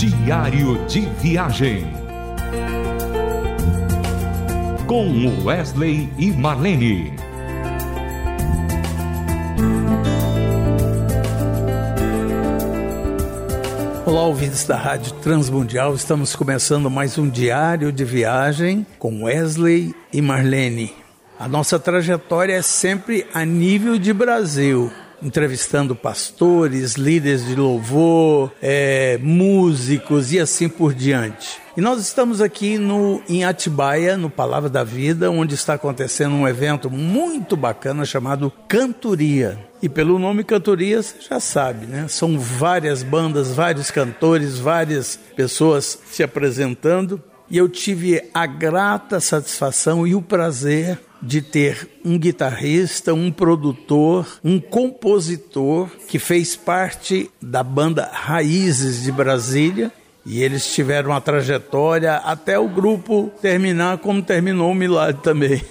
Diário 0.00 0.82
de 0.86 1.00
Viagem. 1.20 1.86
Com 4.86 5.44
Wesley 5.44 6.10
e 6.16 6.30
Marlene. 6.30 7.12
Olá, 14.06 14.22
ouvintes 14.22 14.64
da 14.64 14.78
Rádio 14.78 15.12
Transmundial. 15.16 15.94
Estamos 15.94 16.34
começando 16.34 16.88
mais 16.88 17.18
um 17.18 17.28
diário 17.28 17.92
de 17.92 18.02
viagem 18.02 18.86
com 18.98 19.24
Wesley 19.24 19.94
e 20.10 20.22
Marlene. 20.22 20.94
A 21.38 21.46
nossa 21.46 21.78
trajetória 21.78 22.54
é 22.54 22.62
sempre 22.62 23.26
a 23.34 23.44
nível 23.44 23.98
de 23.98 24.14
Brasil 24.14 24.90
entrevistando 25.22 25.94
pastores, 25.94 26.94
líderes 26.94 27.46
de 27.46 27.54
louvor, 27.54 28.52
é, 28.62 29.18
músicos 29.22 30.32
e 30.32 30.38
assim 30.38 30.68
por 30.68 30.94
diante. 30.94 31.60
E 31.76 31.80
nós 31.80 32.00
estamos 32.00 32.40
aqui 32.40 32.78
no, 32.78 33.22
em 33.28 33.44
Atibaia, 33.44 34.16
no 34.16 34.28
Palavra 34.28 34.68
da 34.68 34.82
Vida, 34.82 35.30
onde 35.30 35.54
está 35.54 35.74
acontecendo 35.74 36.34
um 36.34 36.48
evento 36.48 36.90
muito 36.90 37.56
bacana 37.56 38.04
chamado 38.04 38.52
Cantoria. 38.68 39.58
E 39.82 39.88
pelo 39.88 40.18
nome 40.18 40.44
Cantoria, 40.44 41.02
você 41.02 41.14
já 41.20 41.40
sabe, 41.40 41.86
né? 41.86 42.06
São 42.08 42.38
várias 42.38 43.02
bandas, 43.02 43.52
vários 43.52 43.90
cantores, 43.90 44.58
várias 44.58 45.18
pessoas 45.36 45.98
se 46.10 46.22
apresentando. 46.22 47.22
E 47.48 47.56
eu 47.56 47.68
tive 47.68 48.28
a 48.34 48.46
grata 48.46 49.18
satisfação 49.18 50.06
e 50.06 50.14
o 50.14 50.22
prazer 50.22 50.98
de 51.22 51.42
ter 51.42 51.88
um 52.04 52.18
guitarrista, 52.18 53.12
um 53.12 53.30
produtor, 53.30 54.26
um 54.42 54.58
compositor 54.58 55.88
que 56.08 56.18
fez 56.18 56.56
parte 56.56 57.30
da 57.40 57.62
banda 57.62 58.08
Raízes 58.12 59.02
de 59.02 59.12
Brasília. 59.12 59.92
E 60.24 60.42
eles 60.42 60.72
tiveram 60.72 61.10
uma 61.10 61.20
trajetória 61.20 62.16
até 62.16 62.58
o 62.58 62.68
grupo 62.68 63.32
terminar 63.40 63.98
como 63.98 64.22
terminou 64.22 64.70
o 64.70 64.74
Milagre 64.74 65.22
também. 65.22 65.62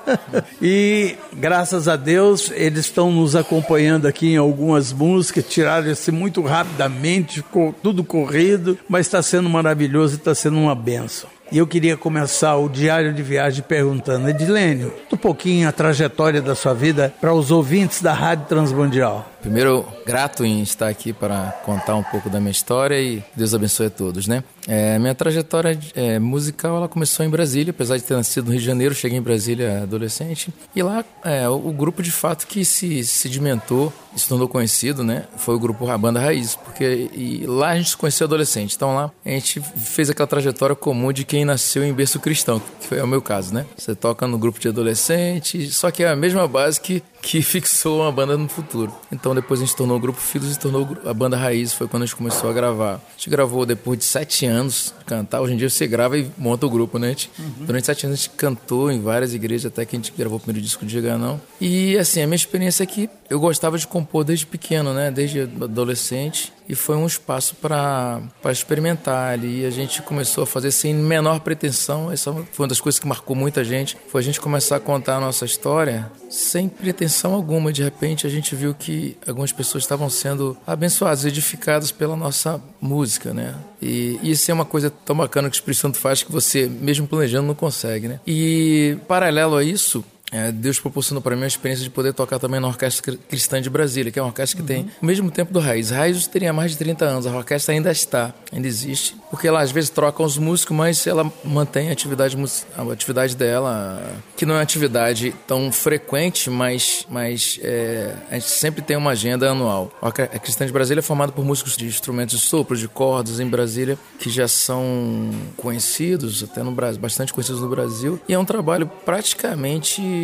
e 0.60 1.16
graças 1.32 1.88
a 1.88 1.96
Deus 1.96 2.52
eles 2.54 2.80
estão 2.80 3.10
nos 3.10 3.34
acompanhando 3.34 4.06
aqui 4.06 4.28
em 4.28 4.36
algumas 4.36 4.92
músicas, 4.92 5.46
tiraram-se 5.48 6.12
muito 6.12 6.42
rapidamente, 6.42 7.36
ficou 7.36 7.74
tudo 7.82 8.04
corrido, 8.04 8.78
mas 8.86 9.06
está 9.06 9.22
sendo 9.22 9.48
maravilhoso 9.48 10.14
e 10.14 10.18
está 10.18 10.34
sendo 10.34 10.58
uma 10.58 10.74
benção. 10.74 11.35
E 11.50 11.58
eu 11.58 11.66
queria 11.66 11.96
começar 11.96 12.56
o 12.56 12.68
diário 12.68 13.12
de 13.12 13.22
viagem 13.22 13.62
perguntando, 13.62 14.28
Edilênio, 14.28 14.92
um 15.12 15.16
pouquinho 15.16 15.68
a 15.68 15.72
trajetória 15.72 16.42
da 16.42 16.54
sua 16.54 16.74
vida 16.74 17.14
para 17.20 17.32
os 17.32 17.50
ouvintes 17.50 18.02
da 18.02 18.12
Rádio 18.12 18.46
Transmundial. 18.46 19.30
Primeiro, 19.46 19.86
grato 20.04 20.44
em 20.44 20.60
estar 20.60 20.88
aqui 20.88 21.12
para 21.12 21.52
contar 21.64 21.94
um 21.94 22.02
pouco 22.02 22.28
da 22.28 22.40
minha 22.40 22.50
história 22.50 23.00
e 23.00 23.22
Deus 23.36 23.54
abençoe 23.54 23.86
a 23.86 23.90
todos, 23.90 24.26
né? 24.26 24.42
É, 24.66 24.98
minha 24.98 25.14
trajetória 25.14 25.78
é, 25.94 26.18
musical 26.18 26.76
ela 26.76 26.88
começou 26.88 27.24
em 27.24 27.30
Brasília, 27.30 27.70
apesar 27.70 27.96
de 27.96 28.02
ter 28.02 28.14
nascido 28.14 28.46
no 28.46 28.50
Rio 28.50 28.58
de 28.58 28.66
Janeiro, 28.66 28.92
cheguei 28.92 29.16
em 29.16 29.22
Brasília 29.22 29.84
adolescente 29.84 30.52
e 30.74 30.82
lá 30.82 31.04
é, 31.24 31.48
o, 31.48 31.68
o 31.68 31.72
grupo 31.72 32.02
de 32.02 32.10
fato 32.10 32.44
que 32.48 32.64
se 32.64 33.04
sedimentou, 33.04 33.92
se 34.16 34.28
tornou 34.28 34.48
conhecido, 34.48 35.04
né? 35.04 35.26
Foi 35.36 35.54
o 35.54 35.60
grupo 35.60 35.88
A 35.88 35.96
Banda 35.96 36.18
Raiz, 36.18 36.56
porque 36.56 37.08
e 37.14 37.46
lá 37.46 37.68
a 37.68 37.76
gente 37.76 37.90
se 37.90 37.96
conheceu 37.96 38.26
adolescente. 38.26 38.74
Então 38.74 38.96
lá 38.96 39.12
a 39.24 39.28
gente 39.28 39.60
fez 39.60 40.10
aquela 40.10 40.26
trajetória 40.26 40.74
comum 40.74 41.12
de 41.12 41.24
quem 41.24 41.44
nasceu 41.44 41.84
em 41.84 41.92
berço 41.92 42.18
cristão, 42.18 42.60
que 42.80 42.88
foi 42.88 43.00
o 43.00 43.06
meu 43.06 43.22
caso, 43.22 43.54
né? 43.54 43.64
Você 43.76 43.94
toca 43.94 44.26
no 44.26 44.38
grupo 44.38 44.58
de 44.58 44.66
adolescente, 44.66 45.70
só 45.70 45.92
que 45.92 46.02
é 46.02 46.08
a 46.08 46.16
mesma 46.16 46.48
base 46.48 46.80
que 46.80 47.00
que 47.26 47.42
fixou 47.42 48.02
uma 48.02 48.12
banda 48.12 48.36
no 48.36 48.48
futuro. 48.48 48.94
Então 49.10 49.34
depois 49.34 49.60
a 49.60 49.64
gente 49.64 49.74
tornou 49.74 49.96
o 49.96 50.00
grupo 50.00 50.20
Filhos 50.20 50.54
e 50.54 50.58
tornou 50.58 50.96
a 51.04 51.12
banda 51.12 51.36
Raiz, 51.36 51.72
foi 51.72 51.88
quando 51.88 52.04
a 52.04 52.06
gente 52.06 52.14
começou 52.14 52.48
a 52.48 52.52
gravar. 52.52 52.94
A 52.94 53.00
gente 53.16 53.28
gravou 53.28 53.66
depois 53.66 53.98
de 53.98 54.04
sete 54.04 54.46
anos 54.46 54.94
de 54.96 55.04
cantar. 55.04 55.40
Hoje 55.40 55.54
em 55.54 55.56
dia 55.56 55.68
você 55.68 55.88
grava 55.88 56.16
e 56.16 56.30
monta 56.38 56.66
o 56.66 56.70
grupo, 56.70 57.00
né? 57.00 57.08
Gente, 57.08 57.30
uhum. 57.36 57.66
Durante 57.66 57.86
sete 57.86 58.06
anos 58.06 58.20
a 58.20 58.22
gente 58.22 58.30
cantou 58.36 58.92
em 58.92 59.00
várias 59.00 59.34
igrejas, 59.34 59.66
até 59.66 59.84
que 59.84 59.96
a 59.96 59.98
gente 59.98 60.12
gravou 60.16 60.36
o 60.36 60.40
primeiro 60.40 60.64
disco 60.64 60.86
de 60.86 61.00
não. 61.00 61.40
E 61.60 61.98
assim, 61.98 62.22
a 62.22 62.28
minha 62.28 62.36
experiência 62.36 62.84
é 62.84 62.86
que 62.86 63.10
eu 63.28 63.40
gostava 63.40 63.78
de 63.78 63.86
compor 63.86 64.24
desde 64.24 64.46
pequeno, 64.46 64.92
né? 64.92 65.10
Desde 65.10 65.40
adolescente 65.40 66.52
e 66.68 66.74
foi 66.74 66.96
um 66.96 67.06
espaço 67.06 67.54
para 67.56 68.20
experimentar 68.50 69.32
ali. 69.32 69.62
E 69.62 69.66
a 69.66 69.70
gente 69.70 70.02
começou 70.02 70.44
a 70.44 70.46
fazer 70.46 70.70
sem 70.70 70.92
menor 70.94 71.40
pretensão. 71.40 72.10
Essa 72.10 72.32
foi 72.32 72.64
uma 72.64 72.68
das 72.68 72.80
coisas 72.80 72.98
que 72.98 73.06
marcou 73.06 73.36
muita 73.36 73.64
gente. 73.64 73.96
Foi 74.08 74.20
a 74.20 74.24
gente 74.24 74.40
começar 74.40 74.76
a 74.76 74.80
contar 74.80 75.16
a 75.16 75.20
nossa 75.20 75.44
história 75.44 76.10
sem 76.28 76.68
pretensão 76.68 77.34
alguma. 77.34 77.72
De 77.72 77.82
repente 77.82 78.26
a 78.26 78.30
gente 78.30 78.54
viu 78.54 78.74
que 78.74 79.16
algumas 79.26 79.52
pessoas 79.52 79.84
estavam 79.84 80.10
sendo 80.10 80.56
abençoadas, 80.66 81.24
edificadas 81.24 81.92
pela 81.92 82.16
nossa 82.16 82.60
música, 82.80 83.32
né? 83.32 83.54
E 83.80 84.18
isso 84.22 84.50
é 84.50 84.54
uma 84.54 84.64
coisa 84.64 84.90
tão 84.90 85.16
bacana 85.16 85.48
que 85.48 85.54
o 85.54 85.58
Espírito 85.58 85.80
Santo 85.80 85.98
faz 85.98 86.22
que 86.22 86.32
você, 86.32 86.66
mesmo 86.66 87.06
planejando, 87.06 87.46
não 87.46 87.54
consegue, 87.54 88.08
né? 88.08 88.20
E 88.26 88.96
paralelo 89.06 89.56
a 89.56 89.62
isso, 89.62 90.04
é, 90.32 90.50
Deus 90.50 90.80
proporcionou 90.80 91.22
para 91.22 91.36
mim 91.36 91.44
a 91.44 91.46
experiência 91.46 91.84
de 91.84 91.90
poder 91.90 92.12
tocar 92.12 92.38
também 92.38 92.58
na 92.58 92.66
Orquestra 92.66 93.16
Cristã 93.28 93.60
de 93.60 93.70
Brasília, 93.70 94.10
que 94.10 94.18
é 94.18 94.22
uma 94.22 94.28
orquestra 94.28 94.56
que 94.56 94.62
uhum. 94.62 94.84
tem 94.84 94.90
o 95.00 95.06
mesmo 95.06 95.30
tempo 95.30 95.52
do 95.52 95.60
Raiz. 95.60 95.90
Raiz 95.90 96.26
teria 96.26 96.52
mais 96.52 96.72
de 96.72 96.78
30 96.78 97.04
anos, 97.04 97.26
a 97.26 97.36
orquestra 97.36 97.72
ainda 97.72 97.92
está, 97.92 98.34
ainda 98.52 98.66
existe, 98.66 99.16
porque 99.30 99.48
lá 99.48 99.60
às 99.60 99.70
vezes 99.70 99.88
trocam 99.90 100.26
os 100.26 100.36
músicos, 100.36 100.76
mas 100.76 101.06
ela 101.06 101.30
mantém 101.44 101.90
a 101.90 101.92
atividade, 101.92 102.36
a 102.76 102.92
atividade 102.92 103.36
dela, 103.36 104.02
que 104.36 104.44
não 104.44 104.54
é 104.54 104.58
uma 104.58 104.62
atividade 104.62 105.32
tão 105.46 105.70
frequente, 105.70 106.50
mas, 106.50 107.06
mas 107.08 107.60
é, 107.62 108.14
a 108.30 108.34
gente 108.34 108.50
sempre 108.50 108.82
tem 108.82 108.96
uma 108.96 109.12
agenda 109.12 109.48
anual. 109.48 109.92
A 110.02 110.10
Cristã 110.10 110.66
de 110.66 110.72
Brasília 110.72 111.00
é 111.00 111.02
formada 111.02 111.30
por 111.30 111.44
músicos 111.44 111.76
de 111.76 111.86
instrumentos 111.86 112.36
de 112.36 112.44
sopro, 112.44 112.76
de 112.76 112.88
cordas 112.88 113.38
em 113.38 113.46
Brasília, 113.46 113.96
que 114.18 114.28
já 114.28 114.48
são 114.48 115.30
conhecidos, 115.56 116.42
até 116.42 116.64
no 116.64 116.72
Brasil, 116.72 117.00
bastante 117.00 117.32
conhecidos 117.32 117.60
no 117.60 117.68
Brasil, 117.68 118.20
e 118.28 118.34
é 118.34 118.38
um 118.38 118.44
trabalho 118.44 118.90
praticamente 119.04 120.15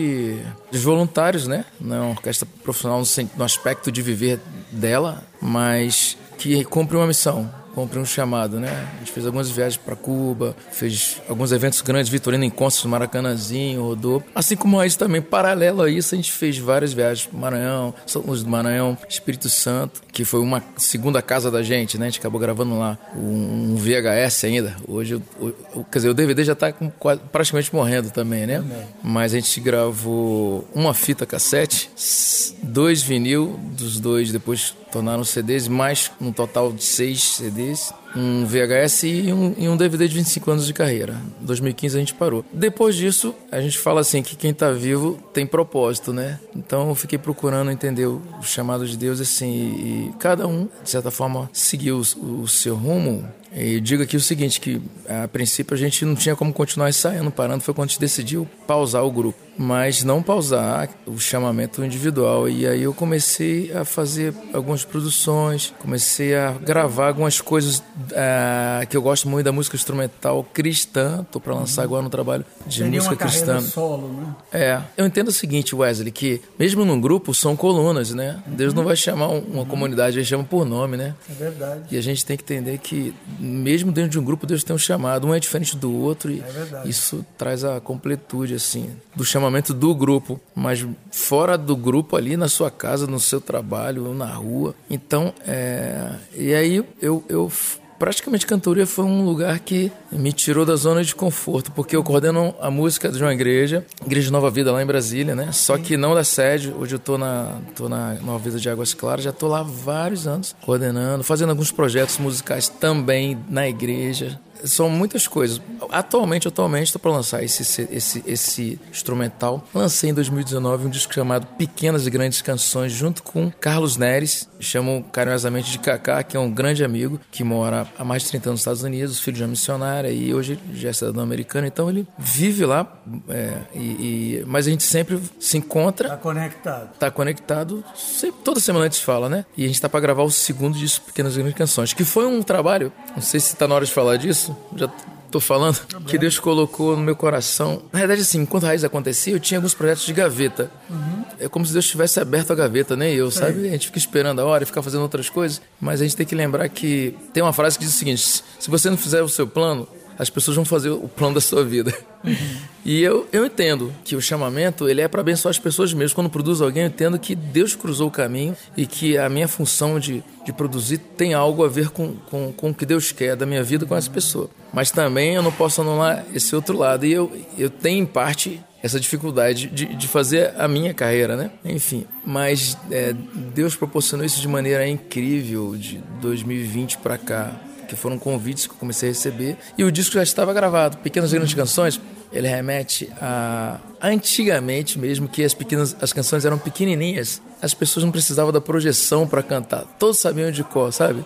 dos 0.71 0.83
voluntários, 0.83 1.47
né? 1.47 1.65
Não 1.81 1.97
é 1.97 2.01
uma 2.01 2.11
orquestra 2.11 2.47
profissional 2.63 3.03
no 3.37 3.45
aspecto 3.45 3.91
de 3.91 4.03
viver 4.03 4.41
dela, 4.71 5.23
mas 5.41 6.17
que 6.39 6.65
cumpre 6.65 6.97
uma 6.97 7.07
missão 7.07 7.62
cumprir 7.75 8.01
um 8.01 8.05
chamado, 8.05 8.61
né? 8.61 8.89
A 8.95 8.99
gente 8.99 9.13
fez 9.13 9.27
algumas 9.27 9.51
viagens 9.51 9.77
para 9.77 9.97
Cuba, 9.97 10.55
fez 10.71 11.21
alguns 11.29 11.53
eventos 11.53 11.81
grandes, 11.81 12.11
Vitorino 12.11 12.45
em 12.45 12.51
Constas, 12.51 12.85
Maracanãzinho, 12.85 13.83
rodou. 13.83 14.23
Assim 14.35 14.57
como 14.57 14.79
a 14.79 14.87
gente 14.87 14.99
também, 14.99 15.21
paralelo 15.21 15.83
a 15.83 15.91
isso, 15.91 16.15
a 16.15 16.17
gente 16.17 16.33
fez 16.33 16.59
várias 16.59 16.93
viagens 16.93 17.27
para 17.27 17.39
Maranhão, 17.39 17.95
São 18.07 18.23
Luís 18.23 18.43
do 18.43 18.51
Maranhão, 18.51 18.97
Espírito 19.09 19.49
Santo, 19.49 20.03
que 20.13 20.25
foi 20.25 20.41
uma 20.41 20.63
segunda 20.77 21.23
casa 21.23 21.51
da 21.51 21.63
gente, 21.63 21.99
né? 21.99 22.07
A 22.07 22.11
gente 22.11 22.21
acabou 22.21 22.41
gravando 22.41 22.79
lá 22.79 22.99
um 23.17 23.77
VHS 23.77 24.45
ainda. 24.45 24.77
Hoje, 24.87 25.21
o, 25.41 25.85
quer 25.85 25.99
dizer, 25.99 26.09
o 26.11 26.15
DVD 26.15 26.45
já 26.45 26.53
está 26.53 26.73
praticamente 27.31 27.75
morrendo 27.75 28.11
também, 28.11 28.47
né? 28.47 28.63
Mas 29.03 29.33
a 29.33 29.37
gente 29.41 29.61
gravou 29.61 30.69
uma 30.75 30.95
fita 30.95 31.25
cassete, 31.25 31.91
dois 32.63 33.03
vinil, 33.03 33.59
dos 33.77 33.99
dois 33.99 34.31
depois 34.31 34.75
tornaram 34.93 35.25
CDs, 35.25 35.67
mais 35.67 36.13
um 36.21 36.31
total 36.31 36.71
de 36.71 36.85
seis 36.85 37.37
CDs, 37.37 37.93
um 38.15 38.45
VHS 38.45 39.05
e 39.05 39.33
um, 39.33 39.55
e 39.57 39.69
um 39.69 39.77
DVD 39.77 40.09
de 40.09 40.15
25 40.15 40.51
anos 40.51 40.67
de 40.67 40.73
carreira. 40.73 41.21
Em 41.41 41.47
2015 41.47 41.97
a 41.97 42.01
gente 42.01 42.15
parou. 42.15 42.45
Depois 42.53 42.97
disso, 42.97 43.35
a 43.51 43.61
gente 43.61 43.79
fala 43.79 44.01
assim 44.01 44.23
que 44.23 44.37
quem 44.37 44.51
está 44.51 44.71
vivo 44.71 45.19
tem 45.33 45.47
propósito, 45.47 46.13
né? 46.13 46.39
Então 46.55 46.89
eu 46.89 46.95
fiquei 46.95 47.19
procurando 47.19 47.71
entender 47.71 48.07
o 48.07 48.23
chamado 48.43 48.87
de 48.87 48.97
Deus 48.97 49.21
assim, 49.21 49.51
e, 49.51 50.13
cada 50.19 50.47
um, 50.47 50.69
de 50.83 50.91
certa 50.91 51.11
forma, 51.11 51.51
seguiu 51.53 52.03
o, 52.17 52.43
o 52.43 52.49
seu 52.49 52.75
rumo 52.75 53.25
e 53.55 53.81
digo 53.81 54.03
aqui 54.03 54.17
o 54.17 54.21
seguinte, 54.21 54.59
que 54.59 54.81
a 55.07 55.29
princípio 55.29 55.75
a 55.75 55.77
gente 55.77 56.05
não 56.07 56.15
tinha 56.15 56.35
como 56.35 56.53
continuar 56.53 56.89
ensaiando, 56.89 57.31
parando, 57.31 57.63
foi 57.63 57.75
quando 57.75 57.89
a 57.89 57.91
gente 57.91 58.01
decidiu 58.01 58.49
pausar 58.67 59.05
o 59.05 59.11
grupo. 59.11 59.39
Mas 59.59 60.03
não 60.03 60.23
pausar 60.23 60.89
o 61.07 61.19
chamamento 61.19 61.85
individual. 61.85 62.49
E 62.49 62.67
aí 62.67 62.83
eu 62.83 62.95
comecei 62.95 63.71
a 63.73 63.85
fazer 63.85 64.33
algumas 64.55 64.83
produções, 64.83 65.75
comecei 65.79 66.35
a 66.35 66.53
gravar 66.53 67.09
algumas 67.09 67.39
coisas 67.43 67.83
uh, 68.11 68.87
que 68.87 68.97
eu 68.97 69.03
gosto 69.03 69.29
muito 69.29 69.45
da 69.45 69.53
música 69.53 69.77
instrumental 69.77 70.45
cristã. 70.53 71.25
Tô 71.31 71.41
para 71.41 71.55
lançar 71.55 71.83
uhum. 71.83 71.87
agora 71.87 72.07
um 72.07 72.11
trabalho 72.11 72.45
de 72.67 72.79
Seria 72.79 72.91
música 72.91 73.15
uma 73.15 73.17
cristã. 73.17 73.61
solo, 73.61 74.09
né? 74.09 74.35
É. 74.53 74.81
Eu 74.97 75.07
entendo 75.07 75.29
o 75.29 75.33
seguinte, 75.33 75.75
Wesley, 75.75 76.11
que 76.11 76.41
mesmo 76.59 76.85
num 76.85 77.01
grupo 77.01 77.35
são 77.35 77.57
colunas, 77.57 78.13
né? 78.13 78.43
Uhum. 78.47 78.55
Deus 78.55 78.75
não 78.75 78.85
vai 78.85 78.97
chamar 78.97 79.29
uma 79.29 79.61
uhum. 79.61 79.65
comunidade, 79.65 80.19
ele 80.19 80.25
chama 80.25 80.45
por 80.45 80.65
nome, 80.65 80.97
né? 80.97 81.15
É 81.31 81.35
verdade. 81.35 81.83
E 81.91 81.97
a 81.97 82.01
gente 82.01 82.25
tem 82.25 82.37
que 82.37 82.43
entender 82.43 82.79
que 82.79 83.15
mesmo 83.39 83.93
dentro 83.93 84.11
de 84.11 84.19
um 84.19 84.25
grupo, 84.25 84.47
Deus 84.47 84.65
tem 84.65 84.75
um 84.75 84.79
chamado, 84.79 85.27
um 85.27 85.35
é 85.35 85.41
diferente 85.41 85.77
do 85.77 85.93
outro 85.93 86.31
e 86.31 86.41
é 86.41 86.89
isso 86.89 87.25
traz 87.37 87.65
a 87.65 87.81
completude, 87.81 88.55
assim, 88.55 88.91
do 89.15 89.25
chamamento 89.25 89.75
do 89.75 89.95
grupo, 89.95 90.41
mas 90.55 90.87
fora 91.11 91.57
do 91.57 91.77
grupo 91.77 92.17
ali, 92.17 92.37
na 92.37 92.49
sua 92.49 92.71
casa, 92.71 93.07
no 93.07 93.21
seu 93.21 93.41
trabalho, 93.41 94.15
na 94.15 94.27
rua. 94.27 94.75
Então, 94.89 95.33
é... 95.47 96.13
e 96.35 96.55
aí 96.55 96.85
eu, 97.01 97.25
eu 97.29 97.51
praticamente 98.03 98.45
cantoria 98.49 98.85
foi 98.85 99.05
um 99.05 99.25
lugar 99.25 99.61
que 99.61 99.93
me 100.11 100.33
tirou 100.33 100.67
da 100.67 100.75
zona 100.75 101.05
de 101.05 101.15
conforto, 101.15 101.71
porque 101.71 101.95
eu 101.95 102.03
coordeno 102.03 102.53
a 102.61 102.69
música 102.69 103.09
de 103.09 103.23
uma 103.23 103.33
igreja, 103.33 103.87
Igreja 104.05 104.29
Nova 104.29 104.51
Vida 104.51 104.73
lá 104.73 104.83
em 104.83 104.87
Brasília, 104.87 105.37
né? 105.37 105.53
Só 105.53 105.79
que 105.79 105.97
não 105.97 106.13
da 106.13 106.25
sede. 106.25 106.75
Hoje 106.77 106.97
eu 106.97 106.99
tô 106.99 107.17
na, 107.17 107.61
tô 107.77 107.89
na 107.89 108.15
Nova 108.15 108.41
Vida 108.41 108.59
de 108.59 108.69
Águas 108.69 108.93
Claras, 108.93 109.23
já 109.23 109.31
tô 109.31 109.47
lá 109.47 109.63
vários 109.63 110.27
anos 110.27 110.53
coordenando, 110.63 111.23
fazendo 111.23 111.51
alguns 111.51 111.71
projetos 111.71 112.19
musicais 112.19 112.69
também 112.69 113.39
na 113.49 113.69
igreja 113.69 114.41
são 114.65 114.89
muitas 114.89 115.27
coisas. 115.27 115.61
Atualmente, 115.91 116.49
atualmente, 116.49 116.87
estou 116.87 117.01
para 117.01 117.13
lançar 117.13 117.43
esse, 117.43 117.63
esse, 117.91 118.23
esse 118.27 118.81
instrumental. 118.91 119.65
Lancei 119.75 120.11
em 120.11 120.15
2019 120.15 120.87
um 120.87 120.91
disco 120.91 121.13
chamado 121.13 121.47
Pequenas 121.59 122.07
e 122.07 122.11
Grandes 122.11 122.43
Canções, 122.43 122.93
junto 122.93 123.23
com 123.23 123.51
Carlos 123.51 123.97
Neres, 123.97 124.49
chamo 124.61 125.05
carinhosamente 125.13 125.71
de 125.71 125.79
Kaká, 125.79 126.23
que 126.23 126.37
é 126.37 126.41
um 126.41 126.51
grande 126.51 126.85
amigo 126.85 127.21
que 127.31 127.43
mora 127.43 127.87
há 127.99 128.05
mais 128.05 128.23
de 128.23 128.31
30 128.31 128.51
anos 128.51 128.53
nos 128.53 128.61
Estados 128.61 128.83
Unidos, 128.83 129.21
filho 129.21 129.37
de 129.37 129.43
uma 129.43 129.49
missionária 129.49 130.11
e 130.11 130.33
hoje 130.33 130.59
já 130.73 130.91
é 130.91 130.93
cidadão 130.93 131.23
americano. 131.23 131.67
Então 131.67 131.91
ele 131.91 132.07
vive 132.19 132.65
lá, 132.65 132.87
é, 133.29 133.59
e, 133.75 133.79
e, 133.79 134.45
mas 134.47 134.67
a 134.67 134.71
gente 134.71 134.85
sempre 134.85 135.21
se 135.39 135.59
encontra. 135.59 136.09
Está 136.09 136.17
conectado. 136.17 136.91
Está 136.95 137.11
conectado, 137.11 137.85
sempre, 137.97 138.41
toda 138.45 138.61
semana 138.61 138.87
a 138.87 138.89
gente 138.89 139.05
fala, 139.05 139.29
né? 139.29 139.45
E 139.57 139.65
a 139.65 139.67
gente 139.67 139.77
está 139.77 139.89
para 139.89 140.01
gravar 140.01 140.23
o 140.23 140.31
segundo 140.31 140.79
disco 140.79 141.07
Pequenas 141.07 141.35
e 141.35 141.37
Grandes 141.37 141.57
Canções, 141.57 141.93
que 141.93 142.05
foi 142.05 142.27
um 142.27 142.43
trabalho, 142.43 142.93
não 143.15 143.23
sei 143.23 143.41
se 143.41 143.53
está 143.53 143.67
na 143.67 143.75
hora 143.75 143.85
de 143.85 143.93
falar 143.93 144.17
disso 144.17 144.52
já 144.77 144.91
tô 145.31 145.41
falando, 145.41 145.81
que 146.07 146.19
Deus 146.19 146.39
colocou 146.39 146.95
no 146.95 147.03
meu 147.03 147.17
coração. 147.17 147.83
Na 147.91 148.01
verdade, 148.01 148.21
assim, 148.21 148.41
enquanto 148.43 148.65
a 148.65 148.67
raiz 148.69 148.85
acontecia, 148.85 149.33
eu 149.33 149.41
tinha 149.41 149.59
alguns 149.59 149.73
projetos 149.73 150.05
de 150.05 150.13
gaveta. 150.13 150.71
Uhum. 150.91 151.25
É 151.41 151.49
como 151.49 151.65
se 151.65 151.73
Deus 151.73 151.87
tivesse 151.87 152.21
aberto 152.21 152.53
a 152.53 152.55
gaveta, 152.55 152.95
nem 152.95 153.15
eu, 153.15 153.31
sabe? 153.31 153.67
A 153.67 153.73
gente 153.73 153.87
fica 153.87 153.99
esperando 153.99 154.41
a 154.41 154.45
hora 154.45 154.63
e 154.63 154.67
fica 154.67 154.83
fazendo 154.83 155.01
outras 155.01 155.31
coisas. 155.31 155.61
Mas 155.81 156.01
a 156.01 156.05
gente 156.05 156.15
tem 156.15 156.27
que 156.27 156.35
lembrar 156.35 156.69
que 156.69 157.17
tem 157.33 157.43
uma 157.43 157.53
frase 157.53 157.79
que 157.79 157.85
diz 157.85 157.95
o 157.95 157.99
seguinte: 157.99 158.45
se 158.59 158.71
você 158.71 158.91
não 158.91 158.97
fizer 158.97 159.23
o 159.23 159.29
seu 159.29 159.47
plano, 159.47 159.89
as 160.23 160.31
pessoas 160.31 160.55
vão 160.55 160.65
fazer 160.65 160.91
o 160.91 161.09
plano 161.09 161.35
da 161.35 161.41
sua 161.41 161.65
vida. 161.65 161.93
Uhum. 162.25 162.37
E 162.85 163.03
eu, 163.03 163.29
eu 163.33 163.45
entendo 163.45 163.93
que 164.05 164.15
o 164.15 164.23
chamamento 164.23 164.89
ele 164.89 165.01
é 165.01 165.09
para 165.09 165.21
abençoar 165.21 165.51
as 165.51 165.59
pessoas 165.59 165.93
mesmo. 165.93 166.15
Quando 166.15 166.31
produzo 166.31 166.65
alguém, 166.65 166.85
eu 166.85 166.89
entendo 166.89 167.19
que 167.19 167.35
Deus 167.35 167.75
cruzou 167.75 168.09
o 168.09 168.11
caminho 168.11 168.57
e 168.77 168.87
que 168.87 169.19
a 169.19 169.29
minha 169.29 169.49
função 169.49 169.99
de, 169.99 170.23
de 170.45 170.53
produzir 170.53 170.99
tem 170.99 171.35
algo 171.35 171.65
a 171.65 171.69
ver 171.69 171.91
com, 171.91 172.15
com, 172.31 172.53
com 172.53 172.71
o 172.71 172.75
que 172.75 172.87
Deus 172.87 173.11
quer 173.11 173.37
da 173.37 173.45
minha 173.45 173.63
vida 173.63 173.85
com 173.85 173.97
essa 173.97 174.11
pessoa. 174.11 174.49
Mas 174.73 174.91
também 174.91 175.35
eu 175.35 175.43
não 175.43 175.53
posso 175.53 175.81
anular 175.81 176.25
esse 176.33 176.55
outro 176.55 176.79
lado. 176.79 177.05
E 177.05 177.13
eu, 177.13 177.31
eu 177.59 177.69
tenho, 177.69 178.03
em 178.03 178.07
parte, 178.07 178.61
essa 178.83 178.99
dificuldade 178.99 179.69
de, 179.69 179.87
de 179.87 180.09
fazer 180.09 180.55
a 180.57 180.67
minha 180.69 180.95
carreira, 180.95 181.37
né? 181.37 181.51
Enfim, 181.65 182.07
mas 182.25 182.77
é, 182.91 183.13
Deus 183.55 183.77
proporcionou 183.77 184.25
isso 184.25 184.41
de 184.41 184.49
maneira 184.49 184.87
incrível 184.89 185.77
de 185.77 185.99
2020 186.21 186.99
para 186.99 187.19
cá 187.19 187.61
que 187.95 188.01
foram 188.01 188.19
convites 188.19 188.67
que 188.67 188.73
eu 188.73 188.79
comecei 188.79 189.11
a 189.11 189.13
receber. 189.13 189.57
E 189.77 189.85
o 189.85 189.93
disco 189.93 190.15
já 190.15 190.23
estava 190.23 190.53
gravado. 190.53 190.97
Pequenas 190.99 191.33
e 191.33 191.37
Grandes 191.37 191.55
Canções, 191.55 192.01
ele 192.33 192.49
remete 192.49 193.11
a 193.21 193.79
antigamente 194.01 194.99
mesmo, 194.99 195.29
que 195.29 195.45
as 195.45 195.55
pequenas 195.55 195.95
as 196.01 196.13
canções 196.13 196.45
eram 196.45 196.59
pequenininhas. 196.59 197.41
As 197.61 197.75
pessoas 197.75 198.05
não 198.05 198.11
precisavam 198.11 198.53
da 198.53 198.61
projeção 198.61 199.27
para 199.29 199.43
cantar. 199.43 199.85
Todos 199.99 200.19
sabiam 200.19 200.51
de 200.51 200.65
cor, 200.65 200.93
sabe? 200.93 201.25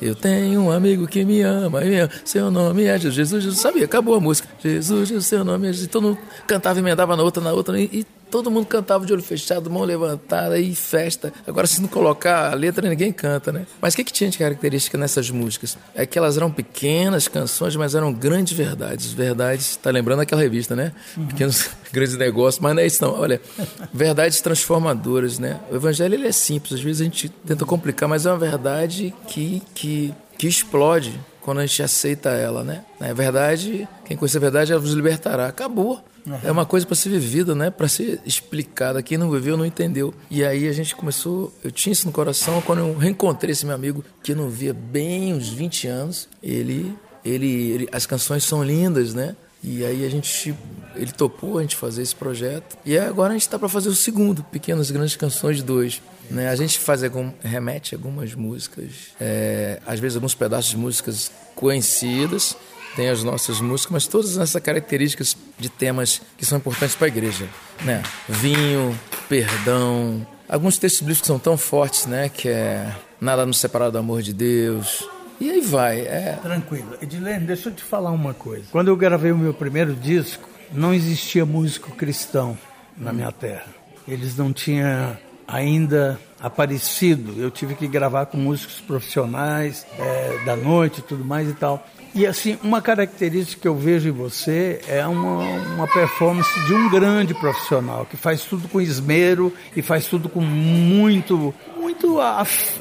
Eu 0.00 0.14
tenho 0.14 0.62
um 0.62 0.72
amigo 0.72 1.06
que 1.06 1.24
me 1.24 1.42
ama, 1.42 1.80
seu 2.24 2.50
nome 2.50 2.84
é 2.84 2.98
Jesus. 2.98 3.30
Jesus, 3.30 3.58
sabia, 3.58 3.84
acabou 3.84 4.14
a 4.14 4.20
música. 4.20 4.48
Jesus, 4.60 5.24
seu 5.26 5.44
nome 5.44 5.68
é 5.68 5.72
Jesus. 5.72 5.88
Todo 5.88 6.08
mundo 6.08 6.18
cantava 6.46 6.78
e 6.78 6.82
emendava 6.82 7.16
na 7.16 7.22
outra, 7.22 7.42
na 7.42 7.52
outra, 7.52 7.78
e 7.78 8.04
Todo 8.30 8.50
mundo 8.50 8.66
cantava 8.66 9.06
de 9.06 9.12
olho 9.12 9.22
fechado, 9.22 9.70
mão 9.70 9.84
levantada 9.84 10.58
e 10.58 10.74
festa. 10.74 11.32
Agora, 11.46 11.66
se 11.66 11.80
não 11.80 11.88
colocar 11.88 12.50
a 12.50 12.54
letra, 12.54 12.88
ninguém 12.88 13.12
canta, 13.12 13.52
né? 13.52 13.66
Mas 13.80 13.94
o 13.94 13.96
que, 13.96 14.04
que 14.04 14.12
tinha 14.12 14.28
de 14.28 14.36
característica 14.36 14.98
nessas 14.98 15.30
músicas? 15.30 15.78
É 15.94 16.04
que 16.04 16.18
elas 16.18 16.36
eram 16.36 16.50
pequenas 16.50 17.28
canções, 17.28 17.76
mas 17.76 17.94
eram 17.94 18.12
grandes 18.12 18.52
verdades. 18.56 19.12
Verdades, 19.12 19.76
tá 19.76 19.90
lembrando 19.90 20.20
aquela 20.20 20.42
revista, 20.42 20.74
né? 20.74 20.92
Uhum. 21.16 21.26
Pequenos 21.26 21.70
grandes 21.92 22.16
negócios, 22.16 22.60
mas 22.60 22.74
não 22.74 22.82
é 22.82 22.86
isso 22.86 23.02
não. 23.02 23.12
Olha, 23.12 23.40
verdades 23.94 24.40
transformadoras, 24.40 25.38
né? 25.38 25.60
O 25.70 25.76
evangelho 25.76 26.14
ele 26.14 26.26
é 26.26 26.32
simples, 26.32 26.74
às 26.74 26.80
vezes 26.80 27.00
a 27.00 27.04
gente 27.04 27.28
tenta 27.28 27.64
complicar, 27.64 28.08
mas 28.08 28.26
é 28.26 28.30
uma 28.30 28.38
verdade 28.38 29.14
que, 29.28 29.62
que, 29.74 30.12
que 30.36 30.46
explode 30.46 31.18
quando 31.40 31.58
a 31.58 31.66
gente 31.66 31.80
aceita 31.80 32.30
ela, 32.30 32.64
né? 32.64 32.84
Na 32.98 33.12
verdade, 33.12 33.88
quem 34.04 34.16
conhece 34.16 34.36
a 34.36 34.40
verdade, 34.40 34.72
ela 34.72 34.80
vos 34.80 34.92
libertará. 34.92 35.46
Acabou. 35.46 36.02
É 36.42 36.50
uma 36.50 36.66
coisa 36.66 36.86
para 36.86 36.96
ser 36.96 37.10
vivida, 37.10 37.54
né? 37.54 37.70
Para 37.70 37.88
ser 37.88 38.20
explicada. 38.24 39.02
Quem 39.02 39.16
não 39.16 39.30
viveu 39.30 39.56
não 39.56 39.64
entendeu. 39.64 40.12
E 40.30 40.44
aí 40.44 40.68
a 40.68 40.72
gente 40.72 40.94
começou. 40.94 41.52
Eu 41.62 41.70
tinha 41.70 41.92
isso 41.92 42.06
no 42.06 42.12
coração 42.12 42.60
quando 42.62 42.80
eu 42.80 42.96
reencontrei 42.96 43.52
esse 43.52 43.64
meu 43.64 43.74
amigo 43.74 44.04
que 44.22 44.34
não 44.34 44.48
via 44.48 44.74
bem 44.74 45.34
uns 45.34 45.48
20 45.48 45.86
anos. 45.86 46.28
Ele, 46.42 46.94
ele, 47.24 47.70
ele 47.70 47.88
as 47.92 48.06
canções 48.06 48.44
são 48.44 48.62
lindas, 48.62 49.14
né? 49.14 49.36
E 49.62 49.84
aí 49.84 50.04
a 50.04 50.08
gente, 50.08 50.54
ele 50.94 51.10
topou 51.10 51.58
a 51.58 51.62
gente 51.62 51.74
fazer 51.74 52.02
esse 52.02 52.14
projeto. 52.14 52.76
E 52.84 52.96
agora 52.96 53.30
a 53.30 53.32
gente 53.32 53.42
está 53.42 53.58
para 53.58 53.68
fazer 53.68 53.88
o 53.88 53.94
segundo, 53.94 54.44
Pequenas 54.44 54.90
Grandes 54.90 55.16
Canções 55.16 55.60
2. 55.62 56.00
Né? 56.30 56.48
A 56.48 56.54
gente 56.54 56.78
faz 56.78 57.02
algum, 57.02 57.32
remete 57.42 57.94
algumas 57.94 58.34
músicas, 58.34 58.90
é, 59.20 59.80
às 59.84 59.98
vezes 59.98 60.16
alguns 60.16 60.34
pedaços 60.34 60.70
de 60.70 60.76
músicas 60.76 61.32
conhecidas, 61.54 62.56
tem 62.96 63.10
as 63.10 63.22
nossas 63.22 63.60
músicas, 63.60 63.92
mas 63.92 64.06
todas 64.06 64.38
essas 64.38 64.60
características 64.60 65.36
de 65.58 65.68
temas 65.68 66.22
que 66.36 66.46
são 66.46 66.56
importantes 66.56 66.96
para 66.96 67.06
a 67.06 67.08
igreja, 67.08 67.46
né? 67.84 68.02
Vinho, 68.26 68.98
perdão, 69.28 70.26
alguns 70.48 70.78
textos 70.78 71.02
bíblicos 71.02 71.26
são 71.26 71.38
tão 71.38 71.58
fortes, 71.58 72.06
né? 72.06 72.30
Que 72.30 72.48
é 72.48 72.90
nada 73.20 73.44
nos 73.44 73.58
separar 73.58 73.90
do 73.90 73.98
amor 73.98 74.22
de 74.22 74.32
Deus. 74.32 75.06
E 75.38 75.50
aí 75.50 75.60
vai, 75.60 76.00
é. 76.00 76.38
Tranquilo. 76.42 76.96
Edilene, 77.00 77.46
deixa 77.46 77.68
eu 77.68 77.74
te 77.74 77.84
falar 77.84 78.10
uma 78.10 78.32
coisa. 78.32 78.64
Quando 78.72 78.88
eu 78.88 78.96
gravei 78.96 79.30
o 79.30 79.36
meu 79.36 79.52
primeiro 79.52 79.94
disco, 79.94 80.48
não 80.72 80.94
existia 80.94 81.44
músico 81.44 81.94
cristão 81.94 82.56
na 82.96 83.12
minha 83.12 83.30
terra. 83.30 83.66
Eles 84.08 84.36
não 84.36 84.52
tinham 84.52 85.16
ainda 85.46 86.18
aparecido. 86.40 87.40
Eu 87.40 87.50
tive 87.50 87.74
que 87.74 87.86
gravar 87.86 88.26
com 88.26 88.38
músicos 88.38 88.80
profissionais 88.80 89.86
é, 89.98 90.38
da 90.46 90.56
noite 90.56 91.02
tudo 91.02 91.24
mais 91.24 91.50
e 91.50 91.54
tal. 91.54 91.86
E 92.16 92.26
assim, 92.26 92.56
uma 92.62 92.80
característica 92.80 93.60
que 93.60 93.68
eu 93.68 93.76
vejo 93.76 94.08
em 94.08 94.10
você 94.10 94.80
é 94.88 95.06
uma, 95.06 95.42
uma 95.74 95.86
performance 95.86 96.48
de 96.66 96.72
um 96.72 96.88
grande 96.88 97.34
profissional, 97.34 98.06
que 98.06 98.16
faz 98.16 98.40
tudo 98.40 98.66
com 98.68 98.80
esmero 98.80 99.52
e 99.76 99.82
faz 99.82 100.06
tudo 100.06 100.26
com 100.26 100.40
muito, 100.40 101.54
muito 101.96 102.20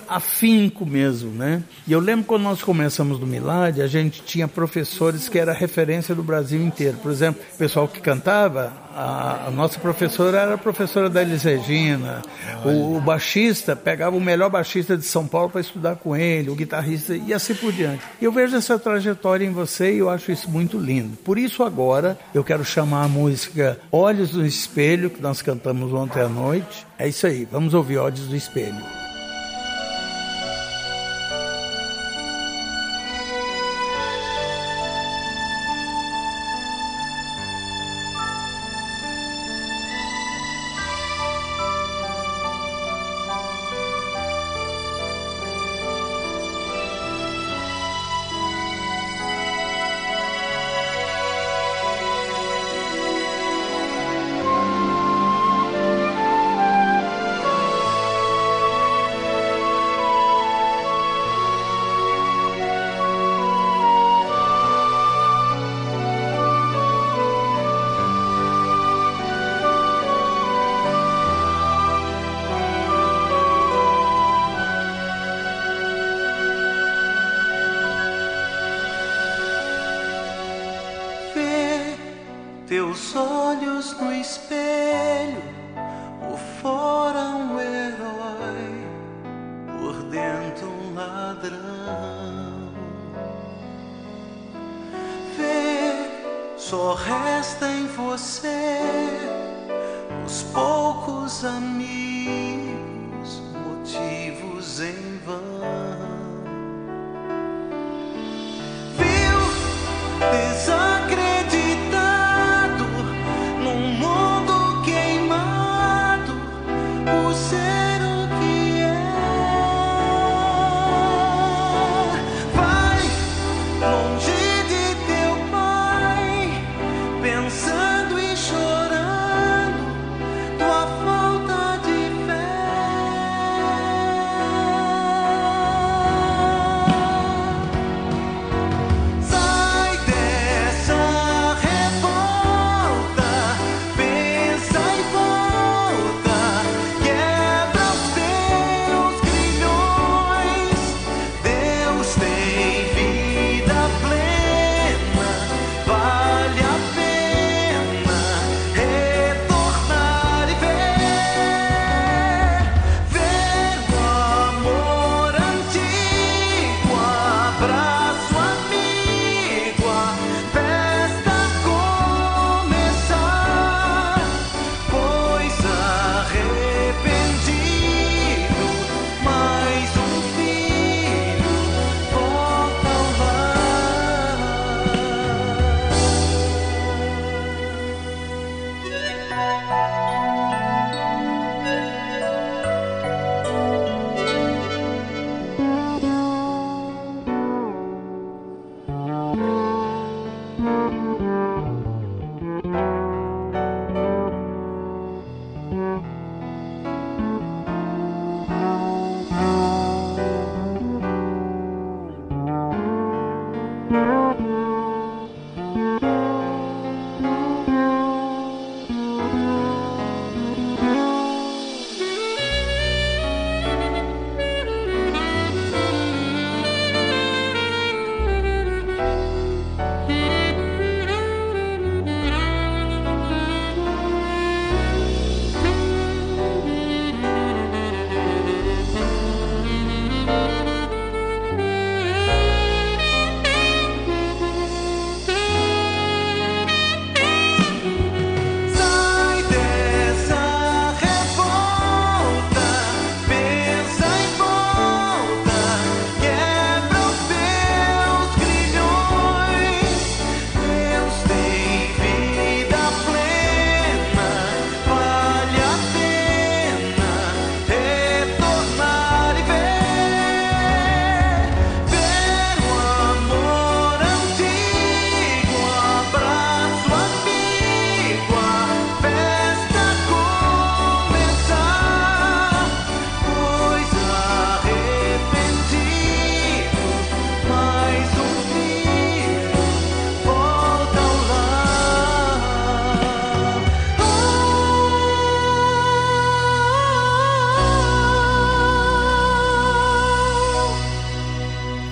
afinco 0.07 0.85
mesmo, 0.85 1.31
né? 1.31 1.63
E 1.88 1.94
eu 1.94 2.00
lembro 2.00 2.25
quando 2.25 2.44
nós 2.44 2.62
começamos 2.62 3.17
do 3.17 3.25
Milad, 3.25 3.81
a 3.81 3.88
gente 3.88 4.21
tinha 4.21 4.47
professores 4.47 5.29
que 5.29 5.39
era 5.39 5.53
referência 5.53 6.13
do 6.13 6.21
Brasil 6.21 6.62
inteiro. 6.62 6.97
Por 6.97 7.12
exemplo, 7.12 7.41
o 7.53 7.57
pessoal 7.57 7.88
que 7.88 8.01
cantava, 8.01 8.73
a, 8.94 9.47
a 9.47 9.51
nossa 9.51 9.79
professora 9.79 10.39
era 10.39 10.53
a 10.56 10.57
professora 10.57 11.09
da 11.09 11.21
Elis 11.21 11.44
Regina, 11.44 12.21
o, 12.65 12.97
o, 12.97 13.01
baixista 13.01 13.75
pegava 13.75 14.15
o 14.15 14.21
melhor 14.21 14.50
baixista 14.50 14.97
de 14.97 15.06
São 15.06 15.25
Paulo 15.27 15.50
para 15.50 15.62
estudar 15.62 15.95
com 15.95 16.15
ele, 16.15 16.50
o 16.50 16.56
guitarrista 16.56 17.15
e 17.15 17.33
assim 17.33 17.56
por 17.56 17.71
diante. 17.71 18.03
E 18.21 18.25
eu 18.25 18.31
vejo 18.31 18.56
essa 18.56 18.77
trajetória 18.77 19.45
em 19.45 19.51
você 19.51 19.94
e 19.94 20.00
eu 20.00 20.09
acho 20.09 20.31
isso 20.31 20.50
muito 20.50 20.77
lindo. 20.77 21.17
Por 21.17 21.38
isso 21.38 21.63
agora 21.63 22.17
eu 22.34 22.43
quero 22.43 22.65
chamar 22.65 23.05
a 23.05 23.07
música 23.07 23.79
Olhos 23.91 24.34
no 24.34 24.45
Espelho, 24.45 25.10
que 25.10 25.22
nós 25.22 25.41
cantamos 25.41 25.93
ontem 25.93 26.22
à 26.22 26.27
noite. 26.27 26.86
É 26.98 27.07
isso 27.07 27.25
aí, 27.25 27.48
vamos 27.50 27.74
ouvir 27.74 27.98
Olhos 27.98 28.27
do 28.27 28.36
Espelho. 28.36 29.04
Meus 82.95 83.13
olhos 83.13 83.91
no 83.99 84.13
espelho, 84.13 85.43
por 86.21 86.39
fora 86.61 87.19
um 87.19 87.59
herói, 87.59 88.87
por 89.77 90.01
dentro 90.03 90.69
um 90.69 90.93
ladrão. 90.95 92.71
Vê, 95.35 96.09
só 96.55 96.93
resta 96.93 97.67
em 97.67 97.85
você 97.87 98.79
os 100.25 100.43
poucos 100.53 101.43
amigos 101.43 102.64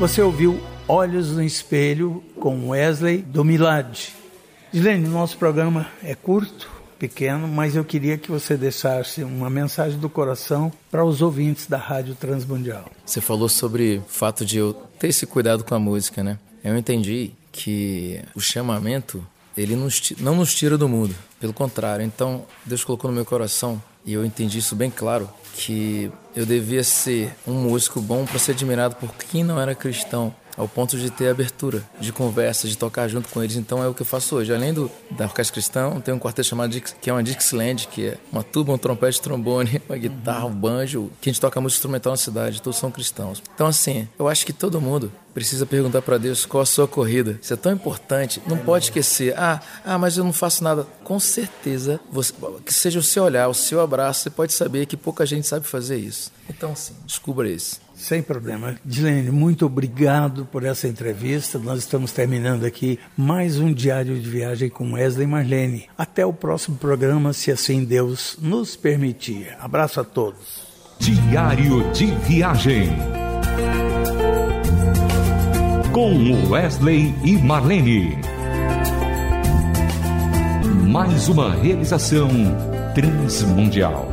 Você 0.04 0.22
ouviu 0.22 0.62
Olhos 0.86 1.32
no 1.32 1.42
Espelho 1.42 2.22
com 2.38 2.72
Wesley 2.72 3.20
do 3.20 3.42
Milad. 3.46 4.10
Dilene, 4.70 5.08
nosso 5.08 5.38
programa 5.38 5.88
é 6.04 6.14
curto, 6.14 6.70
pequeno, 7.00 7.48
mas 7.48 7.78
eu 7.78 7.86
queria 7.86 8.18
que 8.18 8.30
você 8.30 8.58
deixasse 8.58 9.24
uma 9.24 9.50
mensagem 9.50 9.98
do 9.98 10.10
coração 10.10 10.74
para 10.92 11.06
os 11.06 11.22
ouvintes 11.22 11.68
da 11.68 11.78
Rádio 11.78 12.16
Transmundial. 12.16 12.92
Você 13.06 13.22
falou 13.22 13.48
sobre 13.48 14.00
o 14.00 14.10
fato 14.10 14.44
de 14.44 14.58
eu 14.58 14.74
ter 15.00 15.08
esse 15.08 15.26
cuidado 15.26 15.64
com 15.64 15.74
a 15.74 15.80
música, 15.80 16.22
né? 16.22 16.38
Eu 16.62 16.78
entendi 16.78 17.32
que 17.50 18.20
o 18.36 18.42
chamamento, 18.42 19.26
ele 19.56 19.78
não 20.20 20.36
nos 20.36 20.54
tira 20.54 20.78
do 20.78 20.90
mundo. 20.90 21.16
Pelo 21.40 21.54
contrário, 21.54 22.06
então 22.06 22.44
Deus 22.66 22.84
colocou 22.84 23.10
no 23.10 23.16
meu 23.16 23.24
coração, 23.24 23.82
e 24.06 24.14
eu 24.14 24.26
entendi 24.26 24.60
isso 24.60 24.76
bem 24.76 24.90
claro, 24.90 25.30
que 25.56 26.12
eu 26.36 26.46
devia 26.46 26.84
ser 26.84 27.34
um 27.48 27.54
músico 27.54 28.02
bom 28.02 28.26
para 28.26 28.40
ser 28.40 28.52
admirado 28.52 28.96
por 28.96 29.14
quem 29.14 29.44
não 29.44 29.60
era 29.60 29.76
cristão, 29.76 30.34
ao 30.58 30.68
ponto 30.68 30.98
de 30.98 31.10
ter 31.10 31.30
abertura 31.30 31.84
de 32.00 32.12
conversa, 32.12 32.68
de 32.68 32.78
tocar 32.78 33.08
junto 33.08 33.30
com 33.30 33.44
eles. 33.44 33.56
Então 33.56 33.84
é 33.84 33.88
o 33.88 33.94
que 33.94 34.02
eu 34.02 34.06
faço 34.06 34.36
hoje. 34.36 34.54
Além 34.54 34.74
do, 34.74 34.90
da 35.12 35.26
orquestra 35.26 35.54
cristã, 35.54 36.00
tem 36.02 36.14
um 36.14 36.20
quarteto 36.20 36.48
chamado 36.48 36.72
Dix, 36.72 36.96
que 37.02 37.10
é 37.10 37.14
uma 37.14 37.24
Dixieland, 37.24 37.88
que 37.88 38.08
é 38.08 38.18
uma 38.32 38.44
tuba, 38.44 38.74
um 38.74 38.78
trompete, 38.78 39.22
trombone, 39.22 39.82
uma 39.88 39.98
guitarra, 39.98 40.46
um 40.46 40.54
banjo, 40.54 41.12
que 41.22 41.30
a 41.30 41.34
gente 41.34 41.42
toca 41.42 41.60
música 41.60 41.78
instrumental 41.80 42.14
na 42.14 42.18
cidade, 42.18 42.62
todos 42.62 42.80
são 42.80 42.92
cristãos. 42.92 43.42
Então 43.54 43.68
assim, 43.68 44.08
eu 44.18 44.28
acho 44.28 44.46
que 44.46 44.54
todo 44.54 44.80
mundo 44.80 45.12
precisa 45.34 45.66
perguntar 45.66 46.02
para 46.02 46.18
Deus 46.18 46.46
qual 46.46 46.62
a 46.62 46.66
sua 46.66 46.88
corrida. 46.88 47.40
Isso 47.42 47.54
é 47.54 47.58
tão 47.58 47.72
importante. 47.72 48.42
Não 48.48 48.58
pode 48.58 48.86
esquecer. 48.86 49.34
Ah, 49.38 49.60
ah, 49.84 49.98
mas 49.98 50.18
eu 50.18 50.24
não 50.24 50.32
faço 50.32 50.64
nada. 50.64 50.86
Com 51.04 51.20
certeza, 51.20 52.00
você, 52.12 52.34
que 52.66 52.74
seja 52.74 53.00
o 53.00 53.04
seu 53.04 53.24
olhar, 53.24 53.48
o 53.48 53.54
seu 53.54 53.82
abraço, 53.82 54.22
você 54.22 54.30
pode 54.30 54.54
saber 54.54 54.86
que 54.86 54.96
pouca 54.96 55.26
gente 55.26 55.48
sabe 55.48 55.66
fazer 55.66 55.98
isso. 55.98 56.32
Então, 56.50 56.76
sim, 56.76 56.94
descubra 57.06 57.50
isso. 57.50 57.82
Sem 57.96 58.22
problema. 58.22 58.76
Dilene, 58.84 59.32
muito 59.32 59.66
obrigado 59.66 60.46
por 60.46 60.64
essa 60.64 60.88
entrevista. 60.88 61.60
Nós 61.60 61.80
estamos 61.80 62.12
terminando 62.12 62.66
aqui 62.66 63.00
mais 63.16 63.60
um 63.60 63.72
diário 63.72 64.20
de 64.20 64.30
viagem 64.30 64.70
com 64.70 64.94
Wesley 64.94 65.28
Marlene. 65.28 65.86
Até 65.98 66.26
o 66.26 66.34
próximo 66.34 66.78
programa, 66.78 67.34
se 67.34 67.52
assim 67.52 67.84
Deus 67.84 68.38
nos 68.42 68.76
permitir. 68.76 69.56
Abraço 69.60 70.00
a 70.00 70.04
todos. 70.04 70.64
Diário 71.00 71.92
de 71.92 72.08
Viagem. 72.28 72.90
Com 75.92 76.50
Wesley 76.50 77.14
e 77.24 77.38
Marlene. 77.38 78.18
Mais 80.90 81.28
uma 81.28 81.54
realização 81.56 82.30
transmundial. 82.94 84.08